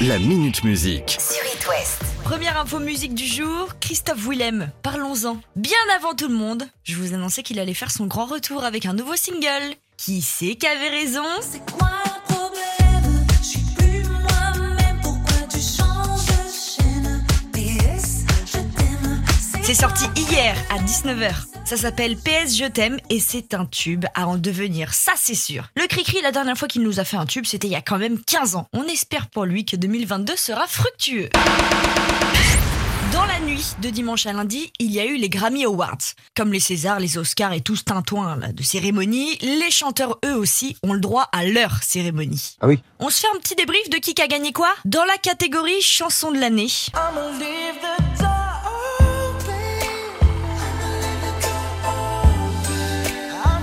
La 0.00 0.18
Minute 0.18 0.62
Musique. 0.62 1.16
sur 1.18 1.42
It 1.54 1.66
West. 1.68 2.02
Première 2.22 2.60
info 2.60 2.78
musique 2.78 3.14
du 3.14 3.24
jour, 3.26 3.68
Christophe 3.80 4.28
Willem, 4.28 4.70
parlons-en. 4.82 5.38
Bien 5.56 5.78
avant 5.96 6.14
tout 6.14 6.28
le 6.28 6.34
monde, 6.34 6.64
je 6.84 6.96
vous 6.96 7.14
annonçais 7.14 7.42
qu'il 7.42 7.58
allait 7.58 7.72
faire 7.74 7.90
son 7.90 8.06
grand 8.06 8.26
retour 8.26 8.64
avec 8.64 8.84
un 8.84 8.92
nouveau 8.92 9.16
single. 9.16 9.74
Qui 9.96 10.20
c'est 10.20 10.56
qui 10.56 10.66
avait 10.66 10.90
raison? 10.90 11.24
C'est 11.40 11.64
quoi 11.70 11.88
le 12.04 12.34
problème? 12.34 13.26
Je 13.40 13.46
suis 13.46 13.60
plus 13.76 14.02
moi-même. 14.08 15.00
Pourquoi 15.02 15.46
tu 15.50 15.60
changes 15.60 16.26
de 16.26 16.42
chaîne? 16.52 17.24
PS, 17.52 18.24
je 18.46 18.58
t'aime. 18.58 19.22
C'est 19.62 19.74
sorti 19.74 20.04
hier 20.16 20.56
à 20.70 20.78
19h. 20.78 21.32
Ça 21.66 21.76
s'appelle 21.76 22.16
PS 22.16 22.56
Je 22.56 22.68
t'aime 22.68 22.96
et 23.10 23.18
c'est 23.18 23.52
un 23.52 23.66
tube 23.66 24.04
à 24.14 24.28
en 24.28 24.36
devenir, 24.36 24.94
ça 24.94 25.14
c'est 25.16 25.34
sûr. 25.34 25.64
Le 25.74 25.88
Cricri, 25.88 26.22
la 26.22 26.30
dernière 26.30 26.56
fois 26.56 26.68
qu'il 26.68 26.82
nous 26.82 27.00
a 27.00 27.04
fait 27.04 27.16
un 27.16 27.26
tube, 27.26 27.44
c'était 27.44 27.66
il 27.66 27.72
y 27.72 27.76
a 27.76 27.82
quand 27.82 27.98
même 27.98 28.22
15 28.22 28.54
ans. 28.54 28.68
On 28.72 28.84
espère 28.84 29.26
pour 29.26 29.46
lui 29.46 29.64
que 29.64 29.74
2022 29.74 30.36
sera 30.36 30.68
fructueux. 30.68 31.28
Dans 33.12 33.24
la 33.24 33.40
nuit 33.40 33.72
de 33.80 33.88
dimanche 33.88 34.26
à 34.26 34.32
lundi, 34.32 34.72
il 34.78 34.92
y 34.92 35.00
a 35.00 35.06
eu 35.06 35.16
les 35.16 35.28
Grammy 35.28 35.64
Awards. 35.64 35.96
Comme 36.36 36.52
les 36.52 36.60
Césars, 36.60 37.00
les 37.00 37.18
Oscars 37.18 37.52
et 37.52 37.62
tout 37.62 37.74
ce 37.74 37.82
tintouin 37.82 38.36
là, 38.36 38.52
de 38.52 38.62
cérémonie, 38.62 39.36
les 39.40 39.70
chanteurs 39.70 40.18
eux 40.24 40.36
aussi 40.36 40.76
ont 40.82 40.92
le 40.92 41.00
droit 41.00 41.28
à 41.32 41.44
leur 41.44 41.82
cérémonie. 41.82 42.56
Ah 42.60 42.66
oui 42.66 42.78
On 43.00 43.10
se 43.10 43.20
fait 43.20 43.28
un 43.34 43.38
petit 43.38 43.54
débrief 43.54 43.88
de 43.90 43.96
qui 43.96 44.14
a 44.20 44.26
gagné 44.26 44.52
quoi? 44.52 44.68
Dans 44.84 45.04
la 45.04 45.16
catégorie 45.16 45.80
chanson 45.80 46.30
de 46.30 46.38
l'année, 46.38 46.68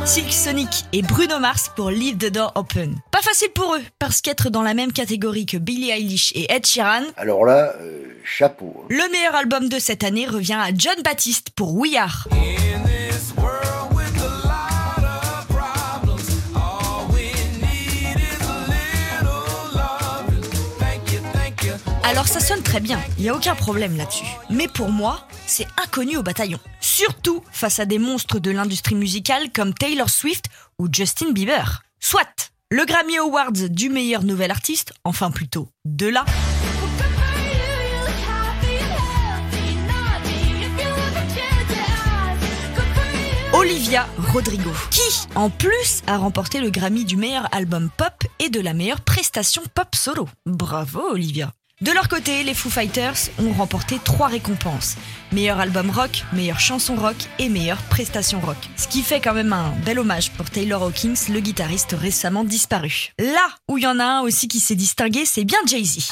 Silk 0.06 0.32
Sonic 0.34 0.86
et 0.92 1.02
Bruno 1.02 1.40
Mars 1.40 1.72
pour 1.76 1.90
Leave 1.90 2.18
the 2.18 2.30
Door 2.32 2.52
Open. 2.56 2.96
Pas 3.12 3.22
facile 3.22 3.50
pour 3.56 3.76
eux, 3.76 3.82
parce 4.00 4.22
qu'être 4.22 4.50
dans 4.50 4.62
la 4.62 4.74
même 4.74 4.92
catégorie 4.92 5.46
que 5.46 5.58
Billie 5.58 5.92
Eilish 5.92 6.32
et 6.36 6.52
Ed 6.54 6.66
Sheeran, 6.66 7.04
Alors 7.18 7.46
là, 7.46 7.74
euh, 7.80 8.04
chapeau. 8.26 8.74
hein. 8.82 8.88
le 8.90 9.12
meilleur 9.12 9.36
album 9.36 9.70
de 9.70 9.80
cette 9.80 10.04
année 10.04 10.26
revient 10.28 10.60
à 10.60 10.70
John 10.76 10.96
Baptiste 11.04 11.52
pour 11.56 11.74
We 11.76 11.96
Are. 11.96 12.28
Alors 22.06 22.28
ça 22.28 22.42
sonne 22.42 22.62
très 22.62 22.82
bien, 22.82 23.00
il 23.18 23.24
n'y 23.24 23.30
a 23.30 23.36
aucun 23.36 23.56
problème 23.56 23.96
là-dessus. 23.96 24.26
Mais 24.50 24.68
pour 24.68 24.90
moi, 24.90 25.26
c'est 25.48 25.68
inconnu 25.82 26.18
au 26.18 26.24
bataillon. 26.24 26.60
Surtout 26.82 27.44
face 27.52 27.80
à 27.80 27.86
des 27.86 27.98
monstres 27.98 28.40
de 28.40 28.52
l'industrie 28.52 28.96
musicale 28.96 29.52
comme 29.54 29.74
Taylor 29.74 30.10
Swift 30.10 30.46
ou 30.80 30.88
Justin 30.92 31.32
Bieber. 31.32 31.82
Soit 32.00 32.52
le 32.70 32.86
Grammy 32.86 33.18
Awards 33.18 33.70
du 33.70 33.90
meilleur 33.90 34.24
nouvel 34.24 34.52
artiste, 34.52 34.94
enfin 35.06 35.32
plutôt 35.32 35.70
de 35.86 36.08
là. 36.08 36.26
Olivia 43.54 44.08
Rodrigo, 44.34 44.72
qui, 44.92 45.28
en 45.36 45.50
plus, 45.50 46.02
a 46.08 46.18
remporté 46.18 46.60
le 46.60 46.70
Grammy 46.70 47.06
du 47.06 47.16
meilleur 47.16 47.48
album 47.54 47.90
pop 47.96 48.26
et 48.40 48.50
de 48.50 48.60
la 48.60 48.74
meilleure 48.74 49.02
prestation 49.02 49.62
pop 49.74 49.96
solo. 49.96 50.28
Bravo 50.46 51.12
Olivia. 51.12 51.54
De 51.84 51.92
leur 51.92 52.08
côté, 52.08 52.46
les 52.46 52.54
Foo 52.54 52.70
Fighters 52.70 53.30
ont 53.40 53.52
remporté 53.52 54.00
trois 54.02 54.28
récompenses. 54.28 54.96
Meilleur 55.34 55.60
album 55.60 55.90
rock, 55.90 56.24
meilleure 56.32 56.62
chanson 56.62 56.96
rock 56.96 57.18
et 57.40 57.50
meilleure 57.50 57.82
prestation 57.90 58.40
rock. 58.40 58.56
Ce 58.78 58.88
qui 58.88 59.02
fait 59.02 59.20
quand 59.20 59.34
même 59.34 59.52
un 59.52 59.74
bel 59.86 60.00
hommage 60.00 60.32
pour 60.32 60.50
Taylor 60.50 60.82
Hawkins, 60.82 61.16
le 61.30 61.42
guitariste 61.42 61.94
récemment 62.00 62.46
disparu. 62.46 63.10
Là 63.20 63.50
où 63.68 63.78
il 63.78 63.84
y 63.84 63.88
en 63.88 64.00
a 64.00 64.06
un 64.06 64.22
aussi 64.22 64.48
qui 64.48 64.62
s'est 64.62 64.76
distingué, 64.76 65.26
c'est 65.26 65.44
bien 65.44 65.60
Jay-Z. 65.68 66.12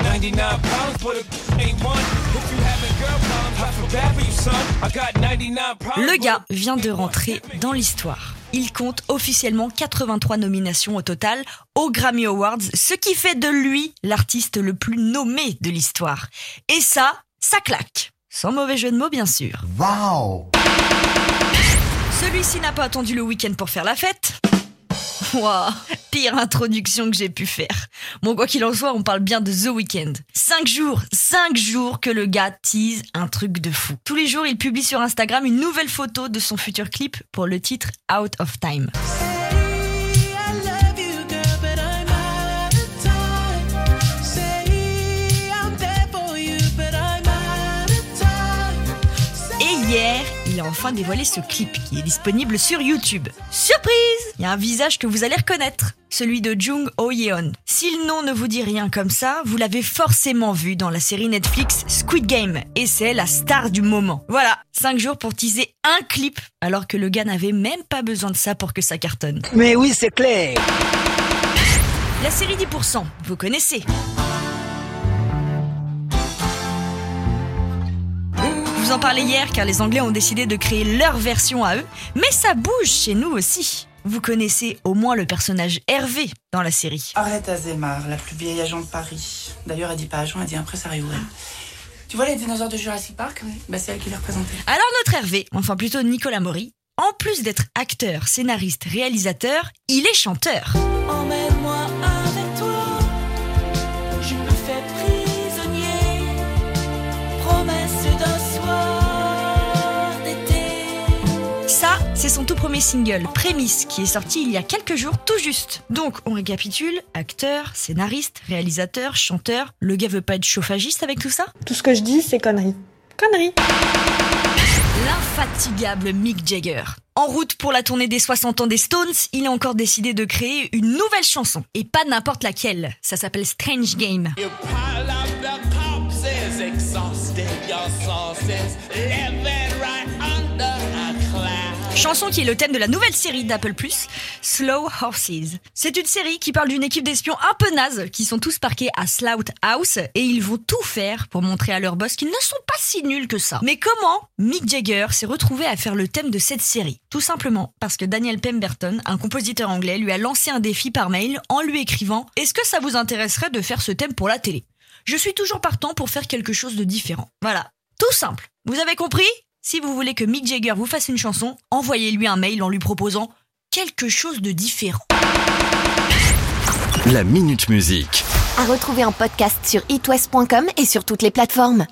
99 0.00 0.60
problems, 0.60 0.96
but 1.00 1.14
it 1.16 1.26
ain't 1.60 1.84
one. 1.84 1.96
If 2.34 2.50
you 2.50 2.58
having 2.64 2.98
girl 2.98 3.18
problems, 3.30 3.60
I 3.60 3.70
feel 3.70 3.88
bad 3.92 4.12
for 4.12 4.22
you, 4.22 4.32
son. 4.32 4.50
I 4.82 4.90
got 4.92 5.20
99 5.20 5.78
problems. 5.78 6.10
Le 6.10 6.16
gars 6.18 6.44
vient 6.50 6.76
de 6.76 6.90
rentrer 6.90 7.40
dans 7.60 7.70
l'histoire. 7.70 8.34
Il 8.56 8.72
compte 8.72 9.02
officiellement 9.08 9.68
83 9.68 10.36
nominations 10.36 10.94
au 10.94 11.02
total 11.02 11.42
aux 11.74 11.90
Grammy 11.90 12.24
Awards, 12.26 12.62
ce 12.72 12.94
qui 12.94 13.16
fait 13.16 13.34
de 13.34 13.48
lui 13.48 13.92
l'artiste 14.04 14.58
le 14.58 14.74
plus 14.74 14.96
nommé 14.96 15.58
de 15.60 15.70
l'histoire. 15.70 16.28
Et 16.68 16.80
ça, 16.80 17.14
ça 17.40 17.58
claque. 17.58 18.12
Sans 18.30 18.52
mauvais 18.52 18.76
jeu 18.76 18.92
de 18.92 18.96
mots, 18.96 19.10
bien 19.10 19.26
sûr. 19.26 19.64
Waouh 19.76 20.52
Celui-ci 22.20 22.60
n'a 22.60 22.70
pas 22.70 22.84
attendu 22.84 23.16
le 23.16 23.22
week-end 23.22 23.54
pour 23.54 23.70
faire 23.70 23.82
la 23.82 23.96
fête. 23.96 24.34
Pire 26.12 26.38
introduction 26.38 27.10
que 27.10 27.16
j'ai 27.16 27.28
pu 27.28 27.44
faire. 27.44 27.88
Bon, 28.22 28.36
quoi 28.36 28.46
qu'il 28.46 28.64
en 28.64 28.72
soit, 28.72 28.94
on 28.94 29.02
parle 29.02 29.20
bien 29.20 29.40
de 29.40 29.50
The 29.50 29.74
Weeknd. 29.74 30.12
Cinq 30.32 30.68
jours, 30.68 31.02
cinq 31.12 31.56
jours 31.56 32.00
que 32.00 32.10
le 32.10 32.26
gars 32.26 32.52
tease 32.52 33.02
un 33.14 33.26
truc 33.26 33.58
de 33.58 33.70
fou. 33.70 33.94
Tous 34.04 34.14
les 34.14 34.28
jours, 34.28 34.46
il 34.46 34.56
publie 34.56 34.84
sur 34.84 35.00
Instagram 35.00 35.44
une 35.44 35.56
nouvelle 35.56 35.88
photo 35.88 36.28
de 36.28 36.38
son 36.38 36.56
futur 36.56 36.88
clip 36.88 37.16
pour 37.32 37.46
le 37.46 37.60
titre 37.60 37.88
Out 38.12 38.34
of 38.38 38.60
Time. 38.60 38.90
A 50.64 50.68
enfin 50.68 50.92
dévoilé 50.92 51.24
ce 51.24 51.40
clip 51.40 51.72
qui 51.84 51.98
est 51.98 52.02
disponible 52.02 52.58
sur 52.58 52.80
YouTube. 52.80 53.28
Surprise 53.50 53.94
Il 54.38 54.42
y 54.42 54.44
a 54.44 54.52
un 54.52 54.56
visage 54.56 54.98
que 54.98 55.06
vous 55.06 55.24
allez 55.24 55.36
reconnaître, 55.36 55.92
celui 56.10 56.40
de 56.40 56.56
Jung 56.58 56.88
Oh 56.96 57.10
Yeon. 57.10 57.52
Si 57.66 57.90
le 57.90 58.06
nom 58.06 58.22
ne 58.22 58.32
vous 58.32 58.48
dit 58.48 58.62
rien 58.62 58.88
comme 58.88 59.10
ça, 59.10 59.42
vous 59.44 59.56
l'avez 59.56 59.82
forcément 59.82 60.52
vu 60.52 60.76
dans 60.76 60.90
la 60.90 61.00
série 61.00 61.28
Netflix 61.28 61.84
Squid 61.86 62.26
Game, 62.26 62.60
et 62.76 62.86
c'est 62.86 63.14
la 63.14 63.26
star 63.26 63.70
du 63.70 63.82
moment. 63.82 64.24
Voilà, 64.28 64.58
5 64.72 64.98
jours 64.98 65.18
pour 65.18 65.34
teaser 65.34 65.74
un 65.84 66.02
clip, 66.04 66.38
alors 66.60 66.86
que 66.86 66.96
le 66.96 67.08
gars 67.08 67.24
n'avait 67.24 67.52
même 67.52 67.82
pas 67.88 68.02
besoin 68.02 68.30
de 68.30 68.36
ça 68.36 68.54
pour 68.54 68.72
que 68.72 68.82
ça 68.82 68.96
cartonne. 68.98 69.42
Mais 69.54 69.76
oui, 69.76 69.92
c'est 69.94 70.10
clair. 70.10 70.56
La 72.22 72.30
série 72.30 72.56
10%, 72.56 73.04
vous 73.24 73.36
connaissez. 73.36 73.82
Vous 78.84 78.92
en 78.92 78.98
parlais 78.98 79.22
hier 79.22 79.50
car 79.50 79.64
les 79.64 79.80
Anglais 79.80 80.02
ont 80.02 80.10
décidé 80.10 80.44
de 80.44 80.56
créer 80.56 80.84
leur 80.98 81.16
version 81.16 81.64
à 81.64 81.76
eux, 81.76 81.86
mais 82.14 82.30
ça 82.30 82.52
bouge 82.52 82.90
chez 82.90 83.14
nous 83.14 83.30
aussi. 83.30 83.88
Vous 84.04 84.20
connaissez 84.20 84.78
au 84.84 84.92
moins 84.92 85.14
le 85.14 85.24
personnage 85.24 85.80
Hervé 85.88 86.30
dans 86.52 86.60
la 86.60 86.70
série. 86.70 87.12
Arrête 87.14 87.48
Azemar, 87.48 88.06
la 88.08 88.16
plus 88.16 88.36
vieille 88.36 88.60
agent 88.60 88.80
de 88.80 88.84
Paris. 88.86 89.52
D'ailleurs, 89.66 89.90
elle 89.90 89.96
dit 89.96 90.04
pas 90.04 90.18
agent, 90.18 90.38
elle 90.38 90.46
dit 90.46 90.56
impresario. 90.56 91.06
elle. 91.10 91.18
Tu 92.08 92.16
vois 92.16 92.26
les 92.26 92.36
dinosaures 92.36 92.68
de 92.68 92.76
Jurassic 92.76 93.16
Park? 93.16 93.42
Bah, 93.70 93.78
c'est 93.78 93.92
elle 93.92 94.00
qui 94.00 94.10
les 94.10 94.16
représentait. 94.16 94.52
Alors 94.66 94.84
notre 95.06 95.14
Hervé, 95.18 95.46
enfin 95.54 95.76
plutôt 95.76 96.02
Nicolas 96.02 96.40
Maury, 96.40 96.74
en 96.98 97.14
plus 97.18 97.42
d'être 97.42 97.62
acteur, 97.74 98.28
scénariste, 98.28 98.84
réalisateur, 98.84 99.70
il 99.88 100.06
est 100.06 100.14
chanteur. 100.14 100.74
Emmène-moi 101.08 101.83
c'est 112.24 112.30
son 112.30 112.44
tout 112.46 112.54
premier 112.54 112.80
single, 112.80 113.24
Prémisse, 113.34 113.84
qui 113.84 114.00
est 114.00 114.06
sorti 114.06 114.44
il 114.44 114.50
y 114.50 114.56
a 114.56 114.62
quelques 114.62 114.96
jours 114.96 115.18
tout 115.26 115.38
juste. 115.38 115.82
Donc, 115.90 116.16
on 116.24 116.32
récapitule, 116.32 116.98
acteur, 117.12 117.72
scénariste, 117.74 118.40
réalisateur, 118.48 119.14
chanteur, 119.14 119.74
le 119.78 119.94
gars 119.96 120.08
veut 120.08 120.22
pas 120.22 120.36
être 120.36 120.44
chauffagiste 120.44 121.02
avec 121.02 121.20
tout 121.20 121.28
ça? 121.28 121.44
Tout 121.66 121.74
ce 121.74 121.82
que 121.82 121.92
je 121.92 122.00
dis, 122.00 122.22
c'est 122.22 122.38
conneries. 122.38 122.74
Conneries. 123.18 123.52
L'infatigable 125.04 126.14
Mick 126.14 126.46
Jagger. 126.46 126.84
En 127.14 127.26
route 127.26 127.56
pour 127.56 127.72
la 127.72 127.82
tournée 127.82 128.08
des 128.08 128.20
60 128.20 128.62
ans 128.62 128.66
des 128.66 128.78
Stones, 128.78 129.12
il 129.34 129.44
a 129.44 129.50
encore 129.50 129.74
décidé 129.74 130.14
de 130.14 130.24
créer 130.24 130.74
une 130.74 130.92
nouvelle 130.92 131.24
chanson. 131.24 131.62
Et 131.74 131.84
pas 131.84 132.04
n'importe 132.08 132.42
laquelle. 132.42 132.94
Ça 133.02 133.18
s'appelle 133.18 133.44
Strange 133.44 133.96
Game. 133.98 134.32
Chanson 141.96 142.28
qui 142.28 142.42
est 142.42 142.44
le 142.44 142.56
thème 142.56 142.72
de 142.72 142.78
la 142.78 142.88
nouvelle 142.88 143.14
série 143.14 143.44
d'Apple+, 143.44 143.72
Slow 144.42 144.88
Horses. 145.00 145.30
C'est 145.72 145.96
une 145.96 146.04
série 146.04 146.38
qui 146.38 146.52
parle 146.52 146.68
d'une 146.68 146.82
équipe 146.82 147.04
d'espions 147.04 147.36
un 147.38 147.54
peu 147.58 147.74
naze 147.74 148.10
qui 148.10 148.24
sont 148.24 148.38
tous 148.38 148.58
parqués 148.58 148.90
à 148.96 149.06
Slough 149.06 149.46
House 149.62 149.96
et 149.96 150.20
ils 150.20 150.42
vont 150.42 150.58
tout 150.58 150.82
faire 150.82 151.28
pour 151.28 151.40
montrer 151.40 151.72
à 151.72 151.80
leur 151.80 151.96
boss 151.96 152.16
qu'ils 152.16 152.28
ne 152.28 152.42
sont 152.42 152.56
pas 152.66 152.74
si 152.78 153.02
nuls 153.04 153.28
que 153.28 153.38
ça. 153.38 153.60
Mais 153.62 153.78
comment 153.78 154.28
Mick 154.38 154.68
Jagger 154.68 155.06
s'est 155.12 155.24
retrouvé 155.24 155.64
à 155.64 155.76
faire 155.76 155.94
le 155.94 156.08
thème 156.08 156.30
de 156.30 156.38
cette 156.38 156.60
série? 156.60 157.00
Tout 157.10 157.22
simplement 157.22 157.72
parce 157.80 157.96
que 157.96 158.04
Daniel 158.04 158.40
Pemberton, 158.40 159.00
un 159.06 159.16
compositeur 159.16 159.70
anglais, 159.70 159.96
lui 159.96 160.12
a 160.12 160.18
lancé 160.18 160.50
un 160.50 160.60
défi 160.60 160.90
par 160.90 161.10
mail 161.10 161.40
en 161.48 161.62
lui 161.62 161.80
écrivant 161.80 162.26
«Est-ce 162.36 162.54
que 162.54 162.66
ça 162.66 162.80
vous 162.80 162.96
intéresserait 162.96 163.50
de 163.50 163.62
faire 163.62 163.80
ce 163.80 163.92
thème 163.92 164.14
pour 164.14 164.28
la 164.28 164.38
télé?» 164.38 164.64
Je 165.04 165.16
suis 165.16 165.32
toujours 165.32 165.60
partant 165.60 165.94
pour 165.94 166.10
faire 166.10 166.26
quelque 166.26 166.52
chose 166.52 166.76
de 166.76 166.84
différent. 166.84 167.30
Voilà. 167.40 167.70
Tout 167.98 168.12
simple. 168.12 168.48
Vous 168.66 168.78
avez 168.78 168.96
compris? 168.96 169.24
Si 169.66 169.80
vous 169.80 169.94
voulez 169.94 170.12
que 170.12 170.24
Mick 170.24 170.46
Jagger 170.46 170.74
vous 170.76 170.84
fasse 170.84 171.08
une 171.08 171.16
chanson, 171.16 171.56
envoyez-lui 171.70 172.26
un 172.26 172.36
mail 172.36 172.62
en 172.62 172.68
lui 172.68 172.78
proposant 172.78 173.30
quelque 173.70 174.10
chose 174.10 174.42
de 174.42 174.52
différent. 174.52 175.06
La 177.06 177.24
Minute 177.24 177.70
Musique. 177.70 178.24
À 178.58 178.66
retrouver 178.66 179.06
en 179.06 179.12
podcast 179.12 179.56
sur 179.64 179.80
itwest.com 179.88 180.66
et 180.76 180.84
sur 180.84 181.06
toutes 181.06 181.22
les 181.22 181.30
plateformes. 181.30 181.86